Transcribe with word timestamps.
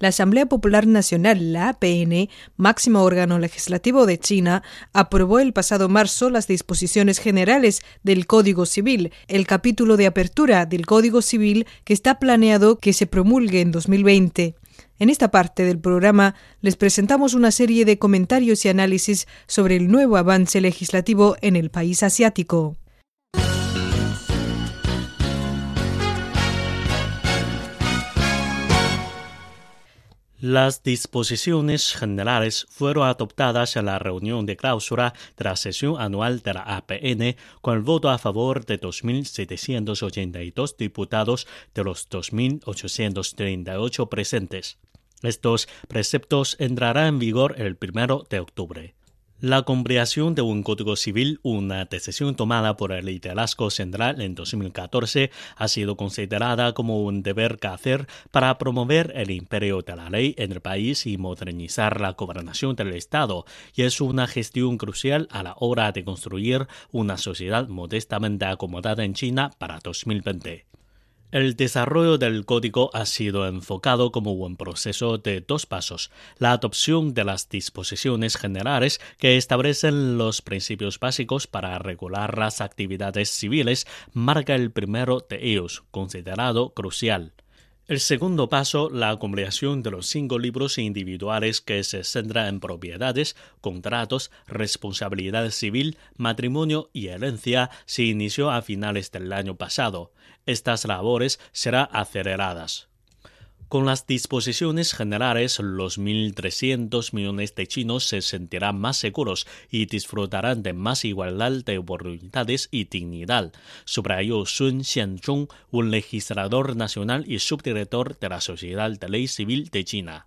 La 0.00 0.08
Asamblea 0.08 0.46
Popular 0.46 0.86
Nacional, 0.86 1.52
la 1.52 1.68
APN, 1.68 2.30
máximo 2.56 3.02
órgano 3.02 3.38
legislativo 3.38 4.06
de 4.06 4.18
China, 4.18 4.62
aprobó 4.94 5.40
el 5.40 5.52
pasado 5.52 5.90
marzo 5.90 6.30
las 6.30 6.46
disposiciones 6.46 7.18
generales 7.18 7.82
del 8.02 8.26
Código 8.26 8.64
Civil, 8.64 9.12
el 9.28 9.46
capítulo 9.46 9.98
de 9.98 10.06
apertura 10.06 10.64
del 10.64 10.86
Código 10.86 11.20
Civil 11.20 11.66
que 11.84 11.92
está 11.92 12.18
planeado 12.18 12.78
que 12.78 12.94
se 12.94 13.06
promulgue 13.06 13.60
en 13.60 13.72
2020. 13.72 14.54
En 14.98 15.10
esta 15.10 15.30
parte 15.30 15.64
del 15.64 15.78
programa 15.78 16.34
les 16.62 16.76
presentamos 16.76 17.34
una 17.34 17.50
serie 17.50 17.84
de 17.84 17.98
comentarios 17.98 18.64
y 18.64 18.70
análisis 18.70 19.28
sobre 19.46 19.76
el 19.76 19.90
nuevo 19.90 20.16
avance 20.16 20.62
legislativo 20.62 21.36
en 21.42 21.56
el 21.56 21.68
país 21.68 22.02
asiático. 22.02 22.79
Las 30.40 30.82
disposiciones 30.82 31.92
generales 31.92 32.66
fueron 32.70 33.06
adoptadas 33.06 33.76
en 33.76 33.84
la 33.84 33.98
reunión 33.98 34.46
de 34.46 34.56
clausura 34.56 35.12
de 35.36 35.44
la 35.44 35.54
sesión 35.54 36.00
anual 36.00 36.40
de 36.40 36.54
la 36.54 36.62
APN 36.62 37.36
con 37.60 37.76
el 37.76 37.82
voto 37.82 38.08
a 38.08 38.16
favor 38.16 38.64
de 38.64 38.80
2.782 38.80 40.78
diputados 40.78 41.46
de 41.74 41.84
los 41.84 42.08
2.838 42.08 44.08
presentes. 44.08 44.78
Estos 45.22 45.68
preceptos 45.88 46.56
entrarán 46.58 47.08
en 47.08 47.18
vigor 47.18 47.56
el 47.58 47.76
primero 47.76 48.26
de 48.30 48.40
octubre. 48.40 48.94
La 49.42 49.62
compilación 49.62 50.34
de 50.34 50.42
un 50.42 50.62
código 50.62 50.96
civil, 50.96 51.40
una 51.42 51.86
decisión 51.86 52.36
tomada 52.36 52.76
por 52.76 52.92
el 52.92 53.06
liderazgo 53.06 53.70
central 53.70 54.20
en 54.20 54.34
2014, 54.34 55.30
ha 55.56 55.68
sido 55.68 55.96
considerada 55.96 56.74
como 56.74 57.02
un 57.04 57.22
deber 57.22 57.56
que 57.56 57.68
hacer 57.68 58.06
para 58.32 58.58
promover 58.58 59.14
el 59.16 59.30
imperio 59.30 59.80
de 59.80 59.96
la 59.96 60.10
ley 60.10 60.34
en 60.36 60.52
el 60.52 60.60
país 60.60 61.06
y 61.06 61.16
modernizar 61.16 62.02
la 62.02 62.12
gobernación 62.12 62.76
del 62.76 62.92
Estado, 62.92 63.46
y 63.74 63.84
es 63.84 64.02
una 64.02 64.26
gestión 64.26 64.76
crucial 64.76 65.26
a 65.30 65.42
la 65.42 65.54
hora 65.56 65.90
de 65.92 66.04
construir 66.04 66.66
una 66.92 67.16
sociedad 67.16 67.66
modestamente 67.66 68.44
acomodada 68.44 69.04
en 69.04 69.14
China 69.14 69.52
para 69.56 69.78
2020. 69.82 70.66
El 71.32 71.54
desarrollo 71.54 72.18
del 72.18 72.44
código 72.44 72.90
ha 72.92 73.06
sido 73.06 73.46
enfocado 73.46 74.10
como 74.10 74.32
un 74.32 74.56
proceso 74.56 75.16
de 75.16 75.40
dos 75.40 75.64
pasos. 75.64 76.10
La 76.38 76.50
adopción 76.50 77.14
de 77.14 77.22
las 77.22 77.48
disposiciones 77.48 78.36
generales 78.36 79.00
que 79.16 79.36
establecen 79.36 80.18
los 80.18 80.42
principios 80.42 80.98
básicos 80.98 81.46
para 81.46 81.78
regular 81.78 82.36
las 82.36 82.60
actividades 82.60 83.30
civiles 83.30 83.86
marca 84.12 84.56
el 84.56 84.72
primero 84.72 85.24
de 85.28 85.38
ellos, 85.52 85.84
considerado 85.92 86.74
crucial. 86.74 87.32
El 87.90 87.98
segundo 87.98 88.48
paso, 88.48 88.88
la 88.88 89.18
compleación 89.18 89.82
de 89.82 89.90
los 89.90 90.06
cinco 90.06 90.38
libros 90.38 90.78
individuales 90.78 91.60
que 91.60 91.82
se 91.82 92.04
centra 92.04 92.46
en 92.46 92.60
propiedades, 92.60 93.34
contratos, 93.60 94.30
responsabilidad 94.46 95.50
civil, 95.50 95.98
matrimonio 96.16 96.90
y 96.92 97.08
herencia, 97.08 97.68
se 97.86 98.04
inició 98.04 98.52
a 98.52 98.62
finales 98.62 99.10
del 99.10 99.32
año 99.32 99.56
pasado. 99.56 100.12
Estas 100.46 100.84
labores 100.84 101.40
serán 101.50 101.88
aceleradas. 101.90 102.89
Con 103.70 103.86
las 103.86 104.04
disposiciones 104.04 104.94
generales, 104.94 105.60
los 105.60 105.96
1.300 105.96 107.14
millones 107.14 107.54
de 107.54 107.68
chinos 107.68 108.04
se 108.04 108.20
sentirán 108.20 108.80
más 108.80 108.96
seguros 108.96 109.46
y 109.70 109.86
disfrutarán 109.86 110.64
de 110.64 110.72
más 110.72 111.04
igualdad 111.04 111.52
de 111.64 111.78
oportunidades 111.78 112.68
y 112.72 112.86
dignidad, 112.86 113.52
subrayó 113.84 114.44
Sun 114.44 114.82
Xianzhong, 114.82 115.46
un 115.70 115.92
legislador 115.92 116.74
nacional 116.74 117.24
y 117.28 117.38
subdirector 117.38 118.18
de 118.18 118.28
la 118.28 118.40
Sociedad 118.40 118.90
de 118.90 119.08
Ley 119.08 119.28
Civil 119.28 119.68
de 119.70 119.84
China. 119.84 120.26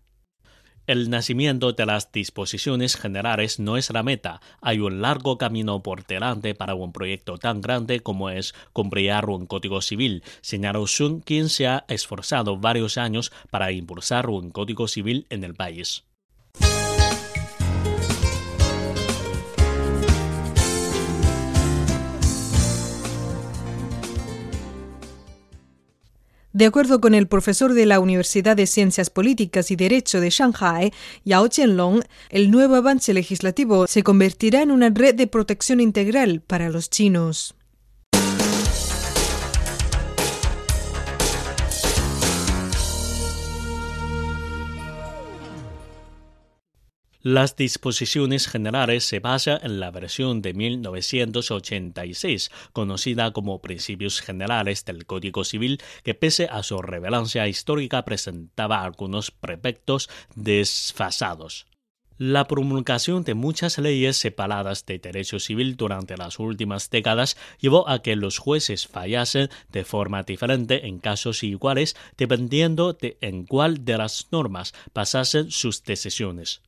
El 0.86 1.10
nacimiento 1.10 1.72
de 1.72 1.86
las 1.86 2.12
disposiciones 2.12 2.98
generales 2.98 3.58
no 3.58 3.78
es 3.78 3.90
la 3.94 4.04
meta. 4.04 4.42
Hay 4.60 4.80
un 4.80 5.02
largo 5.02 5.38
camino 5.38 5.82
por 5.82 6.06
delante 6.06 6.56
para 6.56 6.76
un 6.76 6.92
proyecto 6.92 7.38
tan 7.38 7.62
grande 7.62 8.02
como 8.02 8.30
es 8.30 8.54
comprar 8.74 9.30
un 9.30 9.46
código 9.46 9.82
civil, 9.82 10.24
señaló 10.42 10.86
Sun, 10.86 11.22
quien 11.22 11.48
se 11.48 11.68
ha 11.68 11.86
esforzado 11.88 12.58
varios 12.58 12.98
años 12.98 13.32
para 13.50 13.72
impulsar 13.72 14.30
un 14.30 14.52
código 14.52 14.90
civil 14.90 15.26
en 15.30 15.46
el 15.46 15.56
país. 15.56 16.04
De 26.54 26.68
acuerdo 26.68 27.02
con 27.02 27.16
el 27.16 27.28
profesor 27.28 27.74
de 27.74 27.88
la 27.88 28.00
Universidad 28.00 28.56
de 28.56 28.68
Ciencias 28.68 29.10
Políticas 29.10 29.72
y 29.72 29.76
Derecho 29.76 30.22
de 30.22 30.30
Shanghai, 30.30 30.94
Yao 31.26 31.50
Qianlong, 31.50 32.04
el 32.30 32.52
nuevo 32.52 32.76
avance 32.76 33.12
legislativo 33.12 33.88
se 33.88 34.04
convertirá 34.04 34.62
en 34.62 34.70
una 34.70 34.92
red 34.92 35.16
de 35.16 35.26
protección 35.26 35.80
integral 35.80 36.42
para 36.46 36.70
los 36.70 36.92
chinos. 36.92 37.56
Las 47.26 47.56
disposiciones 47.56 48.50
generales 48.50 49.06
se 49.06 49.22
basan 49.22 49.60
en 49.64 49.80
la 49.80 49.92
versión 49.92 50.42
de 50.42 50.54
1986, 50.54 52.52
conocida 52.74 53.32
como 53.32 53.62
Principios 53.62 54.20
Generales 54.20 54.84
del 54.84 55.06
Código 55.06 55.46
Civil, 55.46 55.82
que 56.04 56.16
pese 56.16 56.50
a 56.52 56.64
su 56.64 56.82
relevancia 56.82 57.48
histórica 57.48 58.04
presentaba 58.04 58.84
algunos 58.84 59.32
prefectos 59.32 60.10
desfasados. 60.36 61.66
La 62.18 62.46
promulgación 62.46 63.24
de 63.24 63.36
muchas 63.36 63.78
leyes 63.78 64.18
separadas 64.18 64.86
de 64.86 65.00
derecho 65.00 65.40
civil 65.40 65.78
durante 65.78 66.18
las 66.18 66.40
últimas 66.40 66.90
décadas 66.90 67.38
llevó 67.58 67.88
a 67.88 68.02
que 68.02 68.18
los 68.18 68.38
jueces 68.38 68.86
fallasen 68.86 69.48
de 69.72 69.86
forma 69.86 70.24
diferente 70.24 70.88
en 70.88 71.00
casos 71.00 71.42
iguales 71.44 71.96
dependiendo 72.18 72.92
de 72.92 73.18
en 73.22 73.46
cuál 73.46 73.86
de 73.86 73.98
las 73.98 74.28
normas 74.30 74.74
pasasen 74.92 75.52
sus 75.52 75.84
decisiones 75.84 76.62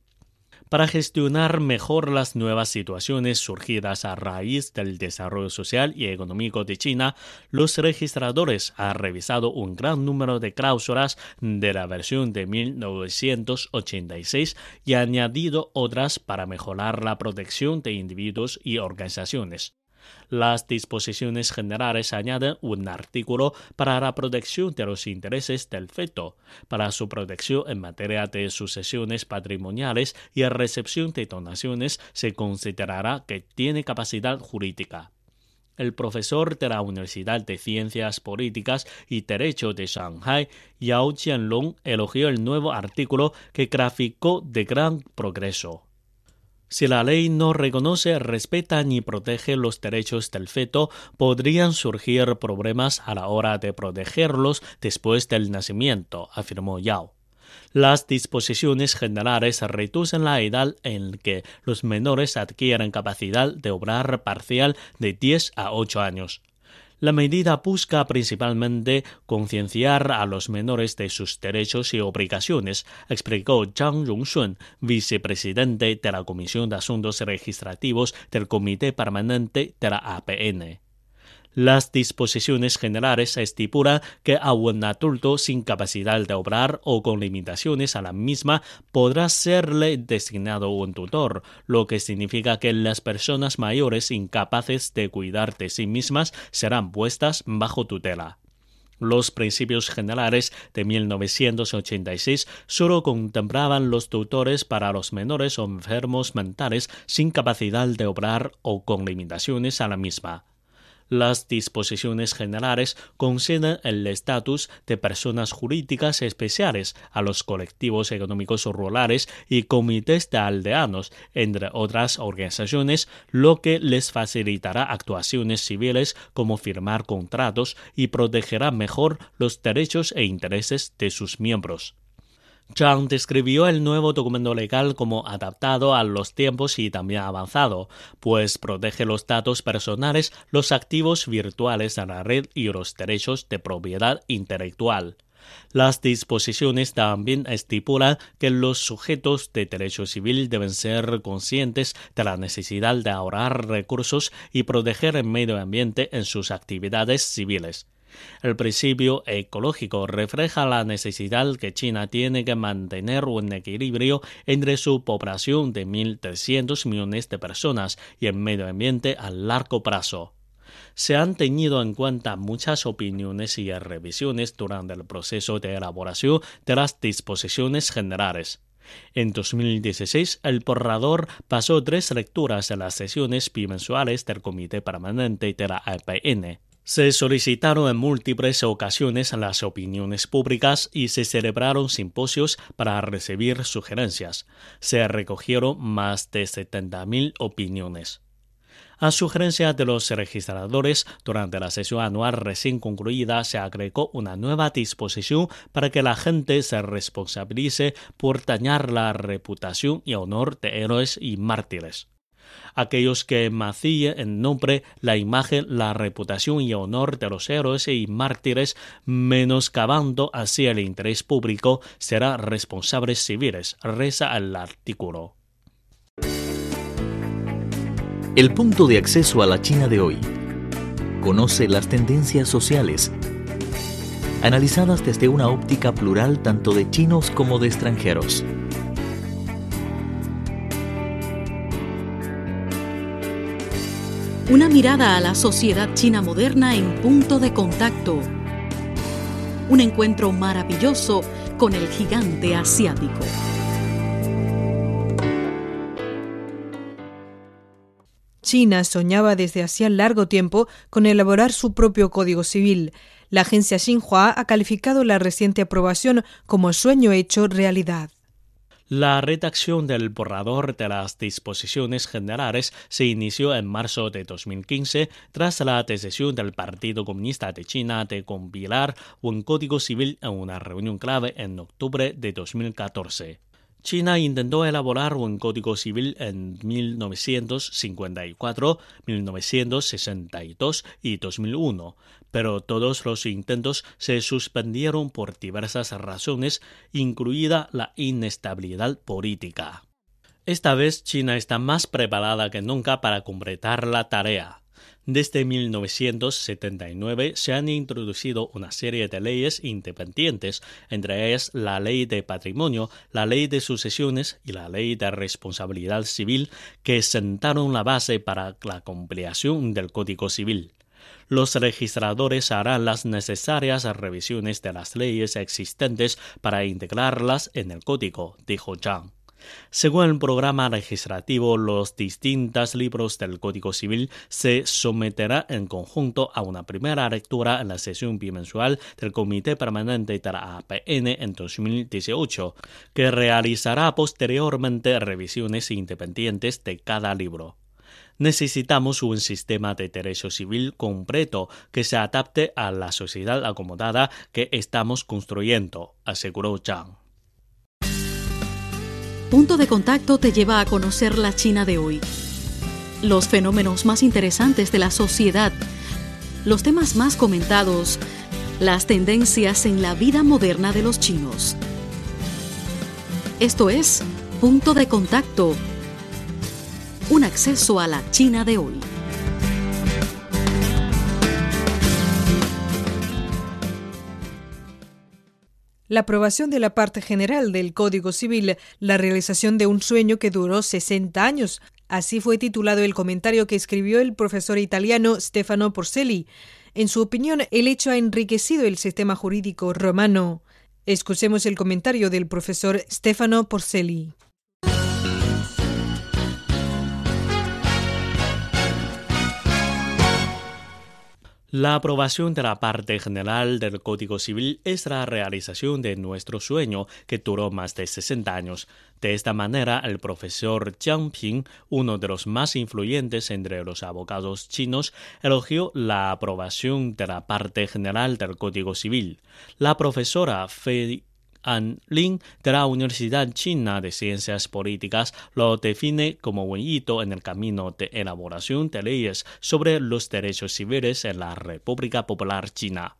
para 0.68 0.88
gestionar 0.88 1.60
mejor 1.60 2.10
las 2.10 2.36
nuevas 2.36 2.68
situaciones 2.68 3.38
surgidas 3.38 4.04
a 4.04 4.16
raíz 4.16 4.72
del 4.72 4.98
desarrollo 4.98 5.50
social 5.50 5.92
y 5.96 6.06
económico 6.06 6.64
de 6.64 6.76
China, 6.76 7.14
los 7.50 7.78
registradores 7.78 8.74
han 8.76 8.96
revisado 8.96 9.52
un 9.52 9.76
gran 9.76 10.04
número 10.04 10.40
de 10.40 10.54
cláusulas 10.54 11.18
de 11.40 11.72
la 11.72 11.86
versión 11.86 12.32
de 12.32 12.46
1986 12.46 14.56
y 14.84 14.94
añadido 14.94 15.70
otras 15.72 16.18
para 16.18 16.46
mejorar 16.46 17.04
la 17.04 17.18
protección 17.18 17.82
de 17.82 17.92
individuos 17.92 18.58
y 18.64 18.78
organizaciones. 18.78 19.76
Las 20.28 20.66
disposiciones 20.66 21.52
generales 21.52 22.12
añaden 22.12 22.56
un 22.60 22.88
artículo 22.88 23.54
para 23.76 24.00
la 24.00 24.14
protección 24.14 24.74
de 24.74 24.86
los 24.86 25.06
intereses 25.06 25.70
del 25.70 25.88
feto, 25.88 26.36
para 26.68 26.90
su 26.92 27.08
protección 27.08 27.64
en 27.68 27.80
materia 27.80 28.26
de 28.26 28.50
sucesiones 28.50 29.24
patrimoniales 29.24 30.16
y 30.34 30.44
recepción 30.44 31.12
de 31.12 31.26
donaciones 31.26 32.00
se 32.12 32.34
considerará 32.34 33.24
que 33.26 33.40
tiene 33.40 33.84
capacidad 33.84 34.38
jurídica 34.38 35.10
el 35.76 35.94
profesor 35.94 36.58
de 36.58 36.68
la 36.68 36.80
Universidad 36.80 37.44
de 37.44 37.58
Ciencias 37.58 38.20
Políticas 38.20 38.86
y 39.08 39.22
Derecho 39.22 39.74
de 39.74 39.86
Shanghai, 39.86 40.48
Yao 40.80 41.14
Qianlong, 41.14 41.74
elogió 41.84 42.28
el 42.28 42.42
nuevo 42.42 42.72
artículo 42.72 43.32
que 43.52 43.66
graficó 43.66 44.42
de 44.44 44.64
gran 44.64 45.00
progreso. 45.14 45.85
Si 46.68 46.88
la 46.88 47.04
ley 47.04 47.28
no 47.28 47.52
reconoce, 47.52 48.18
respeta 48.18 48.82
ni 48.82 49.00
protege 49.00 49.56
los 49.56 49.80
derechos 49.80 50.30
del 50.32 50.48
feto, 50.48 50.90
podrían 51.16 51.72
surgir 51.72 52.36
problemas 52.36 53.02
a 53.06 53.14
la 53.14 53.28
hora 53.28 53.58
de 53.58 53.72
protegerlos 53.72 54.62
después 54.80 55.28
del 55.28 55.50
nacimiento, 55.52 56.28
afirmó 56.34 56.78
Yao. 56.80 57.14
Las 57.72 58.06
disposiciones 58.06 58.96
generales 58.96 59.60
reducen 59.62 60.24
la 60.24 60.40
edad 60.40 60.74
en 60.82 61.12
que 61.12 61.44
los 61.62 61.84
menores 61.84 62.36
adquieren 62.36 62.90
capacidad 62.90 63.52
de 63.52 63.70
obrar 63.70 64.24
parcial 64.24 64.76
de 64.98 65.12
10 65.12 65.52
a 65.56 65.72
8 65.72 66.00
años. 66.00 66.42
La 66.98 67.12
medida 67.12 67.56
busca 67.62 68.06
principalmente 68.06 69.04
concienciar 69.26 70.10
a 70.12 70.24
los 70.24 70.48
menores 70.48 70.96
de 70.96 71.10
sus 71.10 71.40
derechos 71.40 71.92
y 71.92 72.00
obligaciones, 72.00 72.86
explicó 73.10 73.66
Zhang 73.66 74.06
Rongshun, 74.06 74.56
vicepresidente 74.80 76.00
de 76.02 76.12
la 76.12 76.24
Comisión 76.24 76.70
de 76.70 76.76
Asuntos 76.76 77.20
Legislativos 77.20 78.14
del 78.30 78.48
Comité 78.48 78.94
Permanente 78.94 79.74
de 79.78 79.90
la 79.90 79.98
APN. 79.98 80.85
Las 81.56 81.90
disposiciones 81.90 82.76
generales 82.76 83.38
estipulan 83.38 84.02
que 84.22 84.36
a 84.38 84.52
un 84.52 84.84
adulto 84.84 85.38
sin 85.38 85.62
capacidad 85.62 86.20
de 86.20 86.34
obrar 86.34 86.82
o 86.84 87.02
con 87.02 87.18
limitaciones 87.18 87.96
a 87.96 88.02
la 88.02 88.12
misma 88.12 88.60
podrá 88.92 89.30
serle 89.30 89.96
designado 89.96 90.68
un 90.68 90.92
tutor, 90.92 91.42
lo 91.66 91.86
que 91.86 91.98
significa 91.98 92.58
que 92.58 92.74
las 92.74 93.00
personas 93.00 93.58
mayores 93.58 94.10
incapaces 94.10 94.92
de 94.92 95.08
cuidar 95.08 95.56
de 95.56 95.70
sí 95.70 95.86
mismas 95.86 96.34
serán 96.50 96.92
puestas 96.92 97.42
bajo 97.46 97.86
tutela. 97.86 98.36
Los 98.98 99.30
principios 99.30 99.88
generales 99.88 100.52
de 100.74 100.84
1986 100.84 102.48
solo 102.66 103.02
contemplaban 103.02 103.88
los 103.88 104.10
tutores 104.10 104.66
para 104.66 104.92
los 104.92 105.14
menores 105.14 105.58
o 105.58 105.64
enfermos 105.64 106.34
mentales 106.34 106.90
sin 107.06 107.30
capacidad 107.30 107.88
de 107.88 108.04
obrar 108.04 108.52
o 108.60 108.84
con 108.84 109.06
limitaciones 109.06 109.80
a 109.80 109.88
la 109.88 109.96
misma. 109.96 110.44
Las 111.08 111.46
disposiciones 111.46 112.34
generales 112.34 112.96
conceden 113.16 113.78
el 113.84 114.06
estatus 114.08 114.68
de 114.86 114.96
personas 114.96 115.52
jurídicas 115.52 116.20
especiales 116.20 116.96
a 117.12 117.22
los 117.22 117.44
colectivos 117.44 118.10
económicos 118.10 118.64
rurales 118.64 119.28
y 119.48 119.64
comités 119.64 120.30
de 120.30 120.38
aldeanos, 120.38 121.12
entre 121.32 121.68
otras 121.72 122.18
organizaciones, 122.18 123.08
lo 123.30 123.62
que 123.62 123.78
les 123.78 124.10
facilitará 124.10 124.82
actuaciones 124.82 125.60
civiles 125.60 126.16
como 126.34 126.56
firmar 126.56 127.06
contratos 127.06 127.76
y 127.94 128.08
protegerá 128.08 128.72
mejor 128.72 129.18
los 129.38 129.62
derechos 129.62 130.12
e 130.16 130.24
intereses 130.24 130.92
de 130.98 131.10
sus 131.10 131.38
miembros. 131.38 131.94
Chang 132.74 133.08
describió 133.08 133.68
el 133.68 133.82
nuevo 133.82 134.12
documento 134.12 134.54
legal 134.54 134.94
como 134.94 135.26
adaptado 135.26 135.94
a 135.94 136.04
los 136.04 136.34
tiempos 136.34 136.78
y 136.78 136.90
también 136.90 137.22
avanzado, 137.22 137.88
pues 138.20 138.58
protege 138.58 139.04
los 139.04 139.26
datos 139.26 139.62
personales, 139.62 140.32
los 140.50 140.72
activos 140.72 141.26
virtuales 141.26 141.94
de 141.94 142.06
la 142.06 142.22
red 142.22 142.46
y 142.54 142.64
los 142.64 142.94
derechos 142.94 143.48
de 143.48 143.58
propiedad 143.58 144.22
intelectual. 144.26 145.16
Las 145.72 146.00
disposiciones 146.00 146.92
también 146.92 147.44
estipulan 147.48 148.18
que 148.38 148.50
los 148.50 148.78
sujetos 148.78 149.52
de 149.52 149.66
derecho 149.66 150.06
civil 150.06 150.48
deben 150.48 150.70
ser 150.70 151.22
conscientes 151.22 151.94
de 152.14 152.24
la 152.24 152.36
necesidad 152.36 152.96
de 152.96 153.10
ahorrar 153.10 153.68
recursos 153.68 154.32
y 154.52 154.64
proteger 154.64 155.16
el 155.16 155.24
medio 155.24 155.58
ambiente 155.58 156.08
en 156.16 156.24
sus 156.24 156.50
actividades 156.50 157.22
civiles. 157.22 157.86
El 158.42 158.56
principio 158.56 159.22
ecológico 159.26 160.06
refleja 160.06 160.66
la 160.66 160.84
necesidad 160.84 161.56
que 161.56 161.74
China 161.74 162.06
tiene 162.06 162.44
que 162.44 162.54
mantener 162.54 163.24
un 163.24 163.52
equilibrio 163.52 164.22
entre 164.46 164.76
su 164.76 165.04
población 165.04 165.72
de 165.72 165.86
1.300 165.86 166.86
millones 166.86 167.28
de 167.28 167.38
personas 167.38 167.98
y 168.20 168.26
el 168.26 168.34
medio 168.34 168.68
ambiente 168.68 169.16
a 169.18 169.30
largo 169.30 169.82
plazo 169.82 170.32
se 170.94 171.14
han 171.14 171.34
tenido 171.34 171.82
en 171.82 171.94
cuenta 171.94 172.36
muchas 172.36 172.86
opiniones 172.86 173.58
y 173.58 173.70
revisiones 173.72 174.56
durante 174.56 174.94
el 174.94 175.04
proceso 175.04 175.60
de 175.60 175.74
elaboración 175.74 176.40
de 176.64 176.76
las 176.76 177.00
disposiciones 177.00 177.90
generales. 177.90 178.62
En 179.14 179.32
2016, 179.32 180.40
el 180.42 180.60
borrador 180.60 181.28
pasó 181.48 181.82
tres 181.82 182.10
lecturas 182.12 182.70
en 182.70 182.80
las 182.80 182.94
sesiones 182.94 183.52
bimensuales 183.52 184.24
del 184.24 184.42
Comité 184.42 184.80
Permanente 184.80 185.52
de 185.52 185.68
la 185.68 185.78
APN. 185.78 186.58
Se 186.88 187.10
solicitaron 187.10 187.90
en 187.90 187.96
múltiples 187.96 188.62
ocasiones 188.62 189.32
las 189.32 189.64
opiniones 189.64 190.28
públicas 190.28 190.88
y 190.92 191.08
se 191.08 191.24
celebraron 191.24 191.88
simposios 191.88 192.58
para 192.76 193.00
recibir 193.00 193.64
sugerencias. 193.64 194.46
Se 194.78 195.08
recogieron 195.08 195.80
más 195.80 196.30
de 196.30 196.44
70.000 196.44 197.34
opiniones. 197.40 198.20
A 198.98 199.10
sugerencia 199.10 199.72
de 199.72 199.84
los 199.84 200.08
registradores, 200.12 201.08
durante 201.24 201.58
la 201.58 201.72
sesión 201.72 202.02
anual 202.02 202.34
recién 202.34 202.78
concluida 202.78 203.42
se 203.42 203.58
agregó 203.58 204.08
una 204.12 204.36
nueva 204.36 204.70
disposición 204.70 205.48
para 205.72 205.90
que 205.90 206.04
la 206.04 206.14
gente 206.14 206.62
se 206.62 206.82
responsabilice 206.82 207.94
por 208.16 208.44
dañar 208.44 208.92
la 208.92 209.12
reputación 209.12 210.02
y 210.04 210.14
honor 210.14 210.60
de 210.60 210.82
héroes 210.82 211.18
y 211.20 211.36
mártires 211.36 212.06
aquellos 212.74 213.24
que 213.24 213.50
macillen 213.50 214.18
en 214.18 214.40
nombre, 214.40 214.82
la 215.00 215.16
imagen, 215.16 215.66
la 215.68 215.94
reputación 215.94 216.60
y 216.60 216.74
honor 216.74 217.18
de 217.18 217.30
los 217.30 217.48
héroes 217.50 217.88
y 217.88 218.06
mártires, 218.06 218.76
menoscabando 219.04 220.30
así 220.32 220.66
el 220.66 220.78
interés 220.78 221.22
público, 221.22 221.80
serán 221.98 222.38
responsables 222.38 223.18
civiles, 223.18 223.76
reza 223.82 224.36
el 224.36 224.54
artículo. 224.56 225.34
El 228.36 228.52
punto 228.52 228.86
de 228.86 228.98
acceso 228.98 229.40
a 229.40 229.46
la 229.46 229.62
China 229.62 229.88
de 229.88 229.98
hoy. 229.98 230.18
Conoce 231.22 231.68
las 231.68 231.88
tendencias 231.88 232.48
sociales, 232.48 233.10
analizadas 234.42 235.04
desde 235.04 235.28
una 235.28 235.48
óptica 235.48 235.94
plural 235.94 236.42
tanto 236.42 236.72
de 236.72 236.88
chinos 236.90 237.30
como 237.30 237.58
de 237.58 237.68
extranjeros. 237.68 238.44
Una 244.48 244.68
mirada 244.68 245.16
a 245.16 245.20
la 245.20 245.34
sociedad 245.34 245.92
china 245.94 246.22
moderna 246.22 246.76
en 246.76 247.00
punto 247.02 247.40
de 247.40 247.52
contacto. 247.52 248.20
Un 249.68 249.80
encuentro 249.80 250.30
maravilloso 250.30 251.22
con 251.58 251.74
el 251.74 251.88
gigante 251.88 252.54
asiático. 252.54 253.18
China 258.40 258.84
soñaba 258.84 259.34
desde 259.34 259.64
hacía 259.64 259.90
largo 259.90 260.28
tiempo 260.28 260.68
con 260.90 261.06
elaborar 261.06 261.52
su 261.52 261.74
propio 261.74 262.12
código 262.12 262.44
civil. 262.44 262.92
La 263.30 263.40
agencia 263.40 263.80
Xinhua 263.80 264.32
ha 264.36 264.44
calificado 264.44 265.02
la 265.02 265.18
reciente 265.18 265.62
aprobación 265.62 266.24
como 266.46 266.72
sueño 266.72 267.10
hecho 267.10 267.48
realidad. 267.48 268.10
La 268.88 269.20
redacción 269.20 269.88
del 269.88 270.10
borrador 270.10 270.76
de 270.76 270.88
las 270.88 271.18
disposiciones 271.18 272.06
generales 272.06 272.72
se 272.88 273.04
inició 273.04 273.52
en 273.52 273.66
marzo 273.66 274.10
de 274.10 274.22
2015 274.22 275.10
tras 275.32 275.58
la 275.62 275.82
decisión 275.82 276.36
del 276.36 276.52
Partido 276.52 277.04
Comunista 277.04 277.50
de 277.50 277.64
China 277.64 278.04
de 278.04 278.24
compilar 278.24 278.94
un 279.20 279.42
código 279.42 279.80
civil 279.80 280.18
en 280.22 280.30
una 280.30 280.60
reunión 280.60 280.98
clave 280.98 281.34
en 281.36 281.58
octubre 281.58 282.14
de 282.16 282.32
2014. 282.32 283.40
China 283.82 284.18
intentó 284.18 284.64
elaborar 284.64 285.14
un 285.14 285.38
código 285.38 285.76
civil 285.76 286.16
en 286.18 286.58
1954, 286.62 288.78
1962 289.06 290.84
y 291.02 291.16
2001, 291.18 291.96
pero 292.30 292.60
todos 292.60 293.04
los 293.04 293.26
intentos 293.26 293.84
se 293.98 294.20
suspendieron 294.20 295.10
por 295.10 295.38
diversas 295.38 295.92
razones, 295.92 296.62
incluida 296.92 297.68
la 297.72 297.92
inestabilidad 297.96 298.98
política. 298.98 299.84
Esta 300.46 300.74
vez 300.74 301.02
China 301.02 301.36
está 301.36 301.58
más 301.58 301.86
preparada 301.86 302.50
que 302.50 302.62
nunca 302.62 303.00
para 303.00 303.22
completar 303.22 303.86
la 303.86 304.08
tarea. 304.08 304.62
Desde 305.06 305.44
1979 305.44 307.34
se 307.36 307.52
han 307.52 307.68
introducido 307.68 308.50
una 308.54 308.72
serie 308.72 309.06
de 309.06 309.20
leyes 309.20 309.62
independientes, 309.62 310.64
entre 310.90 311.28
ellas 311.28 311.52
la 311.54 311.78
ley 311.78 312.06
de 312.06 312.24
patrimonio, 312.24 312.90
la 313.12 313.24
ley 313.24 313.46
de 313.46 313.60
sucesiones 313.60 314.40
y 314.44 314.50
la 314.50 314.68
ley 314.68 314.96
de 314.96 315.12
responsabilidad 315.12 316.02
civil, 316.02 316.50
que 316.82 317.02
sentaron 317.02 317.72
la 317.72 317.84
base 317.84 318.18
para 318.18 318.56
la 318.64 318.80
compleación 318.80 319.74
del 319.74 319.92
Código 319.92 320.28
Civil. 320.28 320.72
Los 321.28 321.54
registradores 321.54 322.50
harán 322.50 322.84
las 322.84 323.06
necesarias 323.06 323.84
revisiones 323.84 324.60
de 324.60 324.72
las 324.72 324.96
leyes 324.96 325.36
existentes 325.36 326.18
para 326.40 326.64
integrarlas 326.64 327.52
en 327.54 327.70
el 327.70 327.84
código, 327.84 328.36
dijo 328.44 328.74
Zhang. 328.74 329.15
Según 329.70 330.04
el 330.04 330.18
programa 330.18 330.68
legislativo, 330.68 331.56
los 331.56 331.96
distintos 331.96 332.74
libros 332.74 333.18
del 333.18 333.40
Código 333.40 333.72
Civil 333.72 334.10
se 334.28 334.66
someterán 334.66 335.46
en 335.48 335.66
conjunto 335.66 336.30
a 336.34 336.42
una 336.42 336.64
primera 336.64 337.08
lectura 337.08 337.60
en 337.60 337.68
la 337.68 337.78
sesión 337.78 338.18
bimensual 338.18 338.78
del 338.96 339.12
Comité 339.12 339.56
Permanente 339.56 340.18
de 340.18 340.32
la 340.32 340.56
APN 340.58 341.08
en 341.08 341.32
2018, 341.32 342.54
que 342.94 343.10
realizará 343.10 343.94
posteriormente 343.94 344.98
revisiones 344.98 345.70
independientes 345.70 346.64
de 346.64 346.78
cada 346.78 347.14
libro. 347.14 347.56
Necesitamos 348.18 349.02
un 349.02 349.20
sistema 349.20 349.74
de 349.74 349.90
derecho 349.90 350.30
civil 350.30 350.74
completo 350.74 351.48
que 351.70 351.84
se 351.84 351.96
adapte 351.96 352.52
a 352.56 352.70
la 352.70 352.90
sociedad 352.92 353.44
acomodada 353.44 354.10
que 354.32 354.48
estamos 354.52 355.04
construyendo, 355.04 355.94
aseguró 356.04 356.56
Zhang. 356.58 357.05
Punto 359.30 359.56
de 359.56 359.66
Contacto 359.66 360.18
te 360.18 360.30
lleva 360.30 360.60
a 360.60 360.66
conocer 360.66 361.18
la 361.18 361.34
China 361.34 361.64
de 361.64 361.78
hoy. 361.78 362.00
Los 363.02 363.26
fenómenos 363.26 363.84
más 363.84 364.04
interesantes 364.04 364.70
de 364.70 364.78
la 364.78 364.92
sociedad, 364.92 365.52
los 366.44 366.62
temas 366.62 366.94
más 366.94 367.16
comentados, 367.16 367.98
las 368.60 368.86
tendencias 368.86 369.66
en 369.66 369.82
la 369.82 369.94
vida 369.94 370.22
moderna 370.22 370.72
de 370.72 370.82
los 370.82 371.00
chinos. 371.00 371.56
Esto 373.40 373.68
es 373.68 374.02
Punto 374.40 374.74
de 374.74 374.86
Contacto, 374.86 375.56
un 377.10 377.24
acceso 377.24 377.80
a 377.80 377.88
la 377.88 378.08
China 378.12 378.44
de 378.44 378.58
hoy. 378.58 378.74
La 385.88 386.00
aprobación 386.00 386.50
de 386.50 386.60
la 386.60 386.74
parte 386.74 387.00
general 387.00 387.52
del 387.52 387.74
Código 387.74 388.12
Civil, 388.12 388.56
la 388.80 388.98
realización 388.98 389.58
de 389.58 389.66
un 389.66 389.82
sueño 389.82 390.18
que 390.18 390.30
duró 390.30 390.62
60 390.62 391.24
años. 391.24 391.62
Así 391.88 392.20
fue 392.20 392.38
titulado 392.38 392.82
el 392.82 392.94
comentario 392.94 393.46
que 393.46 393.56
escribió 393.56 394.00
el 394.00 394.14
profesor 394.14 394.58
italiano 394.58 395.20
Stefano 395.20 395.72
Porcelli. 395.72 396.26
En 396.74 396.88
su 396.88 397.00
opinión, 397.00 397.42
el 397.50 397.68
hecho 397.68 397.90
ha 397.90 397.96
enriquecido 397.96 398.64
el 398.64 398.76
sistema 398.76 399.14
jurídico 399.14 399.72
romano. 399.72 400.42
Escuchemos 400.84 401.46
el 401.46 401.56
comentario 401.56 402.10
del 402.10 402.26
profesor 402.26 402.84
Stefano 402.90 403.48
Porcelli. 403.48 404.12
La 411.58 411.74
aprobación 411.74 412.34
de 412.34 412.42
la 412.42 412.60
parte 412.60 412.98
general 412.98 413.58
del 413.60 413.80
Código 413.80 414.18
Civil 414.18 414.60
es 414.64 414.84
la 414.84 415.06
realización 415.06 415.80
de 415.80 415.96
nuestro 415.96 416.38
sueño 416.38 416.86
que 417.06 417.16
duró 417.16 417.50
más 417.50 417.74
de 417.74 417.86
60 417.86 418.34
años. 418.34 418.68
De 419.00 419.14
esta 419.14 419.32
manera, 419.32 419.78
el 419.82 419.98
profesor 419.98 420.76
Jiang 420.78 421.10
Ping, 421.10 421.44
uno 421.70 421.96
de 421.96 422.08
los 422.08 422.26
más 422.26 422.56
influyentes 422.56 423.30
entre 423.30 423.64
los 423.64 423.82
abogados 423.82 424.50
chinos, 424.50 424.92
elogió 425.22 425.72
la 425.74 426.10
aprobación 426.10 426.94
de 426.94 427.06
la 427.06 427.26
parte 427.26 427.66
general 427.68 428.18
del 428.18 428.36
Código 428.36 428.74
Civil. 428.74 429.22
La 429.56 429.78
profesora 429.78 430.46
Fei 430.48 431.04
An 431.46 431.80
Lin 431.86 432.20
de 432.42 432.52
la 432.52 432.66
Universidad 432.66 433.32
China 433.32 433.80
de 433.80 433.92
Ciencias 433.92 434.48
Políticas 434.48 435.14
lo 435.34 435.56
define 435.56 436.18
como 436.20 436.44
un 436.44 436.58
hito 436.58 437.02
en 437.02 437.12
el 437.12 437.22
camino 437.22 437.70
de 437.70 437.88
elaboración 437.92 438.68
de 438.68 438.82
leyes 438.82 439.24
sobre 439.40 439.78
los 439.80 440.10
derechos 440.10 440.52
civiles 440.52 441.04
en 441.04 441.20
la 441.20 441.36
República 441.36 442.06
Popular 442.06 442.50
China. 442.50 442.96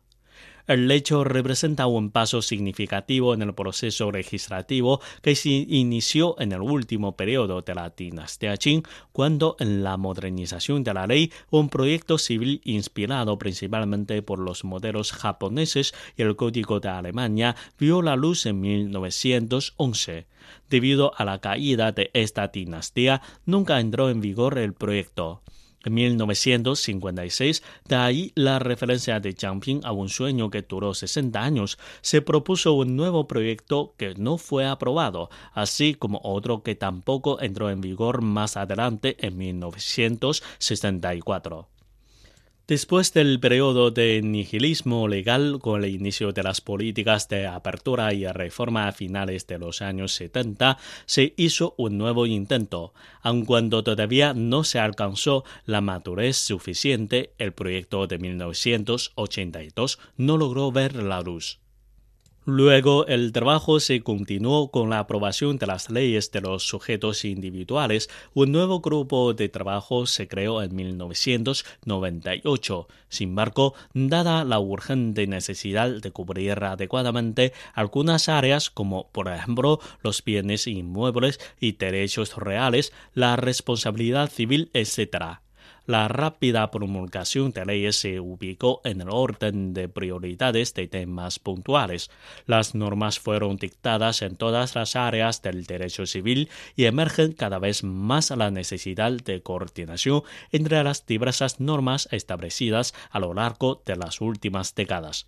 El 0.67 0.91
hecho 0.91 1.23
representa 1.23 1.87
un 1.87 2.11
paso 2.11 2.41
significativo 2.41 3.33
en 3.33 3.41
el 3.41 3.53
proceso 3.53 4.11
legislativo 4.11 4.99
que 5.21 5.33
se 5.33 5.49
inició 5.49 6.35
en 6.39 6.51
el 6.51 6.59
último 6.59 7.15
periodo 7.15 7.61
de 7.61 7.73
la 7.73 7.89
dinastía 7.91 8.57
Qing, 8.57 8.83
cuando 9.13 9.55
en 9.59 9.81
la 9.81 9.95
modernización 9.95 10.83
de 10.83 10.93
la 10.93 11.07
ley, 11.07 11.31
un 11.51 11.69
proyecto 11.69 12.17
civil 12.17 12.59
inspirado 12.65 13.39
principalmente 13.39 14.21
por 14.21 14.39
los 14.39 14.65
modelos 14.65 15.13
japoneses 15.13 15.93
y 16.17 16.23
el 16.23 16.35
Código 16.35 16.81
de 16.81 16.89
Alemania 16.89 17.55
vio 17.79 18.01
la 18.01 18.17
luz 18.17 18.45
en 18.45 18.59
1911. 18.59 20.27
Debido 20.69 21.13
a 21.15 21.23
la 21.23 21.39
caída 21.39 21.93
de 21.93 22.11
esta 22.11 22.49
dinastía, 22.49 23.21
nunca 23.45 23.79
entró 23.79 24.09
en 24.09 24.19
vigor 24.19 24.57
el 24.57 24.73
proyecto. 24.73 25.41
En 25.87 25.93
1956, 25.93 27.63
de 27.87 27.95
ahí 27.95 28.33
la 28.35 28.59
referencia 28.59 29.21
de 29.21 29.33
Ping 29.61 29.79
a 29.85 29.93
un 29.93 30.09
sueño 30.09 30.49
que 30.49 30.63
duró 30.63 30.93
60 30.93 31.41
años, 31.41 31.79
se 32.01 32.21
propuso 32.21 32.73
un 32.73 32.97
nuevo 32.97 33.25
proyecto 33.25 33.93
que 33.95 34.13
no 34.15 34.37
fue 34.37 34.67
aprobado, 34.67 35.29
así 35.53 35.93
como 35.93 36.19
otro 36.25 36.61
que 36.61 36.75
tampoco 36.75 37.39
entró 37.39 37.69
en 37.69 37.79
vigor 37.79 38.21
más 38.21 38.57
adelante 38.57 39.15
en 39.25 39.37
1964. 39.37 41.69
Después 42.67 43.13
del 43.13 43.39
periodo 43.39 43.91
de 43.91 44.21
nihilismo 44.21 45.07
legal 45.07 45.59
con 45.61 45.85
el 45.85 45.89
inicio 45.89 46.33
de 46.33 46.43
las 46.43 46.59
políticas 46.59 47.29
de 47.29 47.47
apertura 47.47 48.13
y 48.13 48.27
reforma 48.27 48.89
a 48.89 48.91
finales 48.91 49.47
de 49.47 49.57
los 49.57 49.81
años 49.81 50.11
70, 50.15 50.77
se 51.05 51.33
hizo 51.37 51.75
un 51.77 51.97
nuevo 51.97 52.25
intento. 52.25 52.93
Aun 53.21 53.45
cuando 53.45 53.85
todavía 53.85 54.33
no 54.33 54.65
se 54.65 54.79
alcanzó 54.79 55.45
la 55.65 55.79
madurez 55.79 56.35
suficiente, 56.35 57.31
el 57.37 57.53
proyecto 57.53 58.05
de 58.05 58.17
1982 58.17 59.99
no 60.17 60.35
logró 60.35 60.69
ver 60.69 60.93
la 60.97 61.21
luz. 61.21 61.59
Luego, 62.49 63.05
el 63.07 63.33
trabajo 63.33 63.81
se 63.81 64.03
continuó 64.03 64.71
con 64.71 64.89
la 64.89 64.99
aprobación 64.99 65.57
de 65.57 65.67
las 65.67 65.89
leyes 65.89 66.31
de 66.31 66.39
los 66.39 66.65
sujetos 66.65 67.25
individuales. 67.25 68.09
Un 68.33 68.53
nuevo 68.53 68.79
grupo 68.79 69.33
de 69.33 69.49
trabajo 69.49 70.05
se 70.05 70.29
creó 70.29 70.61
en 70.61 70.73
1998. 70.73 72.87
Sin 73.09 73.31
embargo, 73.31 73.73
dada 73.93 74.45
la 74.45 74.59
urgente 74.59 75.27
necesidad 75.27 75.89
de 75.89 76.11
cubrir 76.11 76.63
adecuadamente 76.63 77.51
algunas 77.73 78.29
áreas 78.29 78.69
como, 78.69 79.11
por 79.11 79.27
ejemplo, 79.27 79.81
los 80.01 80.23
bienes 80.23 80.67
inmuebles 80.67 81.41
y 81.59 81.73
derechos 81.73 82.37
reales, 82.37 82.93
la 83.13 83.35
responsabilidad 83.35 84.29
civil, 84.29 84.71
etc., 84.73 85.41
la 85.87 86.07
rápida 86.09 86.69
promulgación 86.69 87.51
de 87.51 87.65
leyes 87.65 87.95
se 87.95 88.19
ubicó 88.19 88.81
en 88.83 89.01
el 89.01 89.09
orden 89.09 89.73
de 89.73 89.87
prioridades 89.87 90.73
de 90.73 90.87
temas 90.87 91.39
puntuales. 91.39 92.11
Las 92.45 92.75
normas 92.75 93.19
fueron 93.19 93.55
dictadas 93.55 94.21
en 94.21 94.35
todas 94.35 94.75
las 94.75 94.95
áreas 94.95 95.41
del 95.41 95.65
derecho 95.65 96.05
civil 96.05 96.49
y 96.75 96.85
emergen 96.85 97.31
cada 97.31 97.57
vez 97.57 97.83
más 97.83 98.29
la 98.31 98.51
necesidad 98.51 99.13
de 99.13 99.41
coordinación 99.41 100.23
entre 100.51 100.83
las 100.83 101.05
diversas 101.05 101.59
normas 101.59 102.09
establecidas 102.11 102.93
a 103.09 103.19
lo 103.19 103.33
largo 103.33 103.81
de 103.85 103.95
las 103.95 104.19
últimas 104.19 104.75
décadas. 104.75 105.27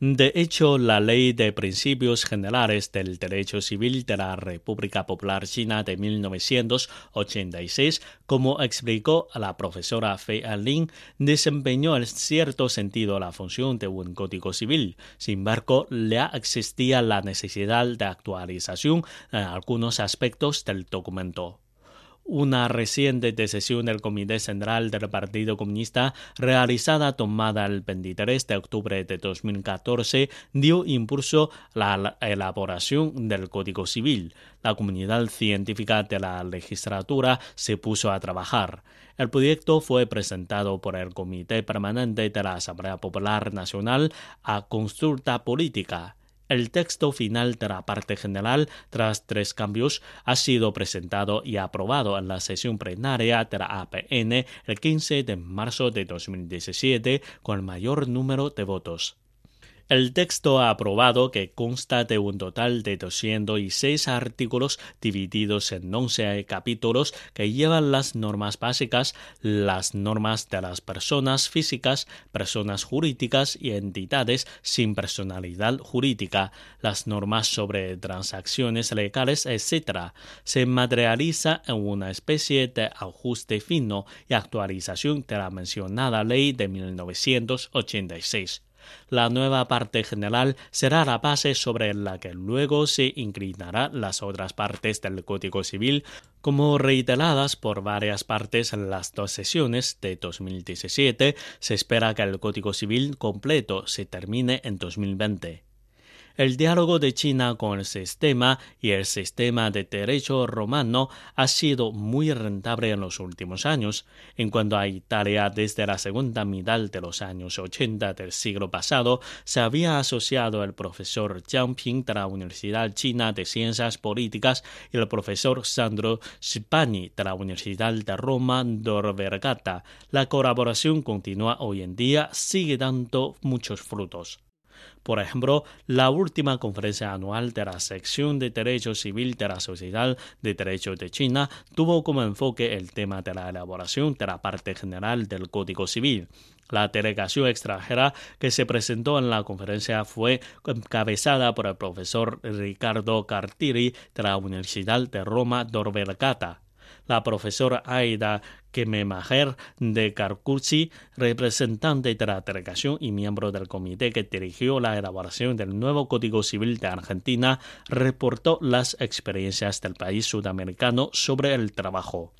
De 0.00 0.30
hecho, 0.36 0.78
la 0.78 1.00
Ley 1.00 1.32
de 1.32 1.52
Principios 1.52 2.24
Generales 2.24 2.92
del 2.92 3.18
Derecho 3.18 3.60
Civil 3.60 4.04
de 4.04 4.16
la 4.16 4.36
República 4.36 5.06
Popular 5.06 5.44
China 5.44 5.82
de 5.82 5.96
1986, 5.96 8.00
como 8.24 8.62
explicó 8.62 9.26
la 9.34 9.56
profesora 9.56 10.16
Fei 10.16 10.44
Lin, 10.58 10.88
desempeñó 11.18 11.96
en 11.96 12.06
cierto 12.06 12.68
sentido 12.68 13.18
la 13.18 13.32
función 13.32 13.80
de 13.80 13.88
un 13.88 14.14
código 14.14 14.52
civil. 14.52 14.96
Sin 15.16 15.40
embargo, 15.40 15.88
ya 15.90 16.30
existía 16.32 17.02
la 17.02 17.20
necesidad 17.22 17.84
de 17.84 18.04
actualización 18.04 19.02
en 19.32 19.40
algunos 19.40 19.98
aspectos 19.98 20.64
del 20.64 20.84
documento. 20.84 21.58
Una 22.30 22.68
reciente 22.68 23.32
decisión 23.32 23.86
del 23.86 24.02
Comité 24.02 24.38
Central 24.38 24.90
del 24.90 25.08
Partido 25.08 25.56
Comunista, 25.56 26.12
realizada 26.36 27.16
tomada 27.16 27.64
el 27.64 27.80
23 27.80 28.46
de 28.46 28.56
octubre 28.58 29.02
de 29.02 29.16
2014, 29.16 30.28
dio 30.52 30.84
impulso 30.84 31.48
a 31.74 31.96
la 31.96 32.18
elaboración 32.20 33.28
del 33.28 33.48
Código 33.48 33.86
Civil. 33.86 34.34
La 34.62 34.74
comunidad 34.74 35.24
científica 35.28 36.02
de 36.02 36.20
la 36.20 36.44
legislatura 36.44 37.40
se 37.54 37.78
puso 37.78 38.12
a 38.12 38.20
trabajar. 38.20 38.82
El 39.16 39.30
proyecto 39.30 39.80
fue 39.80 40.06
presentado 40.06 40.82
por 40.82 40.96
el 40.96 41.14
Comité 41.14 41.62
Permanente 41.62 42.28
de 42.28 42.42
la 42.42 42.56
Asamblea 42.56 42.98
Popular 42.98 43.54
Nacional 43.54 44.12
a 44.42 44.66
consulta 44.68 45.44
política. 45.44 46.17
El 46.48 46.70
texto 46.70 47.12
final 47.12 47.56
de 47.56 47.68
la 47.68 47.84
parte 47.84 48.16
general, 48.16 48.68
tras 48.90 49.26
tres 49.26 49.52
cambios, 49.52 50.02
ha 50.24 50.34
sido 50.34 50.72
presentado 50.72 51.42
y 51.44 51.58
aprobado 51.58 52.18
en 52.18 52.26
la 52.26 52.40
sesión 52.40 52.78
plenaria 52.78 53.44
de 53.44 53.58
la 53.58 53.66
APN 53.66 54.46
el 54.66 54.80
15 54.80 55.22
de 55.24 55.36
marzo 55.36 55.90
de 55.90 56.06
2017 56.06 57.22
con 57.42 57.56
el 57.56 57.62
mayor 57.62 58.08
número 58.08 58.50
de 58.50 58.64
votos. 58.64 59.16
El 59.88 60.12
texto 60.12 60.60
aprobado, 60.60 61.30
que 61.30 61.52
consta 61.52 62.04
de 62.04 62.18
un 62.18 62.36
total 62.36 62.82
de 62.82 62.98
206 62.98 64.08
artículos 64.08 64.78
divididos 65.00 65.72
en 65.72 65.94
11 65.94 66.44
capítulos 66.44 67.14
que 67.32 67.52
llevan 67.52 67.90
las 67.90 68.14
normas 68.14 68.58
básicas, 68.58 69.14
las 69.40 69.94
normas 69.94 70.50
de 70.50 70.60
las 70.60 70.82
personas 70.82 71.48
físicas, 71.48 72.06
personas 72.32 72.84
jurídicas 72.84 73.56
y 73.58 73.70
entidades 73.70 74.46
sin 74.60 74.94
personalidad 74.94 75.78
jurídica, 75.78 76.52
las 76.82 77.06
normas 77.06 77.48
sobre 77.48 77.96
transacciones 77.96 78.92
legales, 78.92 79.46
etc., 79.46 80.12
se 80.44 80.66
materializa 80.66 81.62
en 81.66 81.76
una 81.76 82.10
especie 82.10 82.68
de 82.68 82.90
ajuste 82.94 83.62
fino 83.62 84.04
y 84.28 84.34
actualización 84.34 85.24
de 85.26 85.38
la 85.38 85.48
mencionada 85.48 86.24
ley 86.24 86.52
de 86.52 86.68
1986. 86.68 88.67
La 89.08 89.28
nueva 89.30 89.68
parte 89.68 90.04
general 90.04 90.56
será 90.70 91.04
la 91.04 91.18
base 91.18 91.54
sobre 91.54 91.94
la 91.94 92.18
que 92.18 92.34
luego 92.34 92.86
se 92.86 93.12
inclinarán 93.16 94.00
las 94.00 94.22
otras 94.22 94.52
partes 94.52 95.00
del 95.00 95.24
Código 95.24 95.64
Civil, 95.64 96.04
como 96.40 96.78
reiteradas 96.78 97.56
por 97.56 97.82
varias 97.82 98.24
partes 98.24 98.72
en 98.72 98.90
las 98.90 99.12
dos 99.12 99.32
sesiones 99.32 99.98
de 100.00 100.16
2017, 100.16 101.36
se 101.58 101.74
espera 101.74 102.14
que 102.14 102.22
el 102.22 102.40
Código 102.40 102.72
Civil 102.72 103.18
completo 103.18 103.86
se 103.86 104.06
termine 104.06 104.60
en 104.64 104.78
2020. 104.78 105.67
El 106.38 106.56
diálogo 106.56 107.00
de 107.00 107.14
China 107.14 107.56
con 107.56 107.80
el 107.80 107.84
sistema 107.84 108.60
y 108.80 108.90
el 108.90 109.06
sistema 109.06 109.72
de 109.72 109.82
derecho 109.82 110.46
romano 110.46 111.08
ha 111.34 111.48
sido 111.48 111.90
muy 111.90 112.32
rentable 112.32 112.90
en 112.90 113.00
los 113.00 113.18
últimos 113.18 113.66
años. 113.66 114.06
En 114.36 114.48
cuanto 114.48 114.78
a 114.78 114.86
Italia, 114.86 115.50
desde 115.50 115.84
la 115.84 115.98
segunda 115.98 116.44
mitad 116.44 116.78
de 116.78 117.00
los 117.00 117.22
años 117.22 117.58
80 117.58 118.14
del 118.14 118.30
siglo 118.30 118.70
pasado, 118.70 119.20
se 119.42 119.58
había 119.58 119.98
asociado 119.98 120.62
el 120.62 120.74
profesor 120.74 121.42
Jiang 121.44 121.74
Ping 121.74 122.04
de 122.04 122.14
la 122.14 122.28
Universidad 122.28 122.94
China 122.94 123.32
de 123.32 123.44
Ciencias 123.44 123.98
Políticas 123.98 124.62
y 124.92 124.98
el 124.98 125.08
profesor 125.08 125.66
Sandro 125.66 126.20
Spani 126.40 127.10
de 127.16 127.24
la 127.24 127.34
Universidad 127.34 127.92
de 127.92 128.16
Roma 128.16 128.62
Dor 128.64 129.12
Vergata. 129.16 129.82
La 130.12 130.26
colaboración 130.26 131.02
continúa 131.02 131.56
hoy 131.58 131.82
en 131.82 131.96
día, 131.96 132.28
sigue 132.32 132.76
dando 132.76 133.34
muchos 133.42 133.80
frutos. 133.82 134.38
Por 135.08 135.20
ejemplo, 135.20 135.64
la 135.86 136.10
última 136.10 136.58
conferencia 136.58 137.14
anual 137.14 137.54
de 137.54 137.64
la 137.64 137.80
sección 137.80 138.38
de 138.38 138.50
Derecho 138.50 138.94
Civil 138.94 139.36
de 139.36 139.48
la 139.48 139.58
Sociedad 139.58 140.18
de 140.42 140.52
Derecho 140.52 140.96
de 140.96 141.08
China 141.08 141.48
tuvo 141.74 142.04
como 142.04 142.22
enfoque 142.22 142.74
el 142.74 142.92
tema 142.92 143.22
de 143.22 143.32
la 143.32 143.48
elaboración 143.48 144.12
de 144.18 144.26
la 144.26 144.42
parte 144.42 144.74
general 144.74 145.26
del 145.26 145.48
Código 145.48 145.86
Civil. 145.86 146.28
La 146.68 146.88
delegación 146.88 147.46
extranjera 147.46 148.12
que 148.38 148.50
se 148.50 148.66
presentó 148.66 149.18
en 149.18 149.30
la 149.30 149.44
conferencia 149.44 150.04
fue 150.04 150.40
encabezada 150.66 151.54
por 151.54 151.68
el 151.68 151.76
profesor 151.78 152.40
Ricardo 152.42 153.26
Cartiri 153.26 153.94
de 154.14 154.22
la 154.22 154.36
Universidad 154.36 155.08
de 155.08 155.24
Roma 155.24 155.66
Tor 155.66 155.90
Vergata 155.90 156.60
la 157.06 157.22
profesora 157.22 157.82
Aida 157.86 158.42
Kememajer 158.70 159.56
de 159.78 160.14
Carcucci, 160.14 160.90
representante 161.16 162.14
de 162.14 162.26
la 162.26 162.40
delegación 162.40 162.98
y 163.00 163.12
miembro 163.12 163.52
del 163.52 163.68
comité 163.68 164.12
que 164.12 164.22
dirigió 164.22 164.80
la 164.80 164.98
elaboración 164.98 165.56
del 165.56 165.78
nuevo 165.78 166.08
Código 166.08 166.42
Civil 166.42 166.78
de 166.78 166.88
Argentina, 166.88 167.60
reportó 167.88 168.58
las 168.60 168.96
experiencias 169.00 169.80
del 169.80 169.94
país 169.94 170.26
sudamericano 170.26 171.10
sobre 171.12 171.54
el 171.54 171.72
trabajo. 171.72 172.32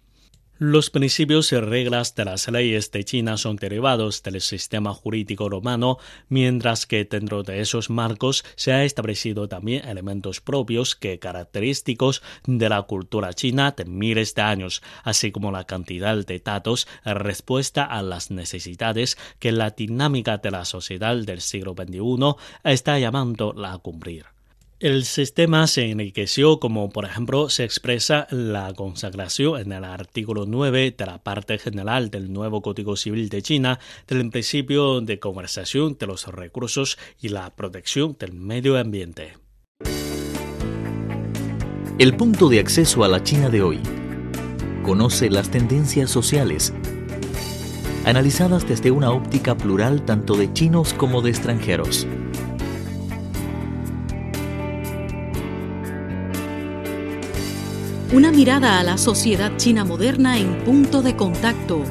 Los 0.60 0.90
principios 0.90 1.52
y 1.52 1.60
reglas 1.60 2.16
de 2.16 2.24
las 2.24 2.48
leyes 2.48 2.90
de 2.90 3.04
China 3.04 3.36
son 3.36 3.54
derivados 3.54 4.24
del 4.24 4.40
sistema 4.40 4.92
jurídico 4.92 5.48
romano, 5.48 5.98
mientras 6.28 6.84
que 6.84 7.04
dentro 7.04 7.44
de 7.44 7.60
esos 7.60 7.90
marcos 7.90 8.44
se 8.56 8.72
han 8.72 8.80
establecido 8.80 9.48
también 9.48 9.86
elementos 9.86 10.40
propios 10.40 10.96
que 10.96 11.20
característicos 11.20 12.24
de 12.44 12.68
la 12.68 12.82
cultura 12.82 13.34
china 13.34 13.70
de 13.76 13.84
miles 13.84 14.34
de 14.34 14.42
años, 14.42 14.82
así 15.04 15.30
como 15.30 15.52
la 15.52 15.62
cantidad 15.62 16.16
de 16.26 16.40
datos 16.40 16.88
en 17.04 17.14
respuesta 17.14 17.84
a 17.84 18.02
las 18.02 18.32
necesidades 18.32 19.16
que 19.38 19.52
la 19.52 19.70
dinámica 19.70 20.38
de 20.38 20.50
la 20.50 20.64
sociedad 20.64 21.14
del 21.14 21.40
siglo 21.40 21.76
XXI 21.78 22.34
está 22.64 22.98
llamando 22.98 23.54
a 23.64 23.78
cumplir. 23.78 24.37
El 24.80 25.04
sistema 25.04 25.66
se 25.66 25.90
enriqueció 25.90 26.60
como 26.60 26.88
por 26.90 27.04
ejemplo 27.04 27.48
se 27.48 27.64
expresa 27.64 28.28
la 28.30 28.72
consagración 28.74 29.60
en 29.60 29.72
el 29.72 29.82
artículo 29.82 30.44
9 30.46 30.94
de 30.96 31.04
la 31.04 31.18
parte 31.18 31.58
general 31.58 32.10
del 32.10 32.32
nuevo 32.32 32.62
Código 32.62 32.94
Civil 32.94 33.28
de 33.28 33.42
China 33.42 33.80
del 34.06 34.30
principio 34.30 35.00
de 35.00 35.18
conversación 35.18 35.96
de 35.98 36.06
los 36.06 36.28
recursos 36.28 36.96
y 37.20 37.30
la 37.30 37.56
protección 37.56 38.16
del 38.20 38.34
medio 38.34 38.78
ambiente. 38.78 39.36
El 41.98 42.16
punto 42.16 42.48
de 42.48 42.60
acceso 42.60 43.02
a 43.02 43.08
la 43.08 43.24
China 43.24 43.48
de 43.48 43.62
hoy. 43.62 43.80
Conoce 44.84 45.28
las 45.28 45.50
tendencias 45.50 46.08
sociales 46.08 46.72
analizadas 48.04 48.66
desde 48.66 48.92
una 48.92 49.10
óptica 49.10 49.56
plural 49.56 50.04
tanto 50.04 50.36
de 50.36 50.52
chinos 50.52 50.94
como 50.94 51.20
de 51.20 51.30
extranjeros. 51.30 52.06
Una 58.10 58.32
mirada 58.32 58.78
a 58.78 58.84
la 58.84 58.96
sociedad 58.96 59.58
china 59.58 59.84
moderna 59.84 60.38
en 60.38 60.64
punto 60.64 61.02
de 61.02 61.14
contacto. 61.14 61.82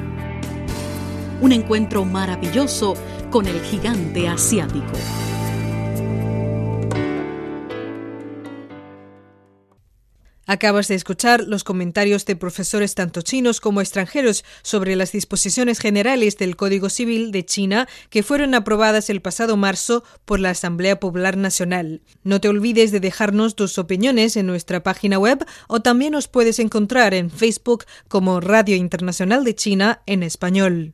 Un 1.42 1.52
encuentro 1.52 2.06
maravilloso 2.06 2.96
con 3.30 3.46
el 3.46 3.62
gigante 3.62 4.28
asiático. 4.28 4.94
Acabas 10.50 10.88
de 10.88 10.96
escuchar 10.96 11.44
los 11.46 11.66
comentarios 11.66 12.26
de 12.26 12.38
profesores 12.38 12.96
tanto 12.96 13.22
chinos 13.22 13.60
como 13.60 13.82
extranjeros 13.82 14.46
sobre 14.62 14.96
las 14.96 15.12
disposiciones 15.12 15.80
generales 15.80 16.38
del 16.38 16.56
Código 16.56 16.90
Civil 16.90 17.34
de 17.34 17.46
China 17.46 17.90
que 18.10 18.24
fueron 18.24 18.56
aprobadas 18.56 19.10
el 19.10 19.22
pasado 19.22 19.58
marzo 19.58 20.06
por 20.24 20.40
la 20.40 20.52
Asamblea 20.52 21.02
Popular 21.02 21.36
Nacional. 21.36 22.02
No 22.24 22.40
te 22.40 22.48
olvides 22.48 22.94
de 22.94 23.02
dejarnos 23.02 23.56
tus 23.56 23.78
opiniones 23.78 24.38
en 24.38 24.48
nuestra 24.48 24.84
página 24.84 25.20
web 25.20 25.46
o 25.68 25.82
también 25.82 26.14
nos 26.14 26.30
puedes 26.30 26.60
encontrar 26.60 27.14
en 27.14 27.30
Facebook 27.30 27.84
como 28.08 28.40
Radio 28.40 28.78
Internacional 28.78 29.44
de 29.44 29.54
China 29.54 30.02
en 30.06 30.24
español. 30.24 30.94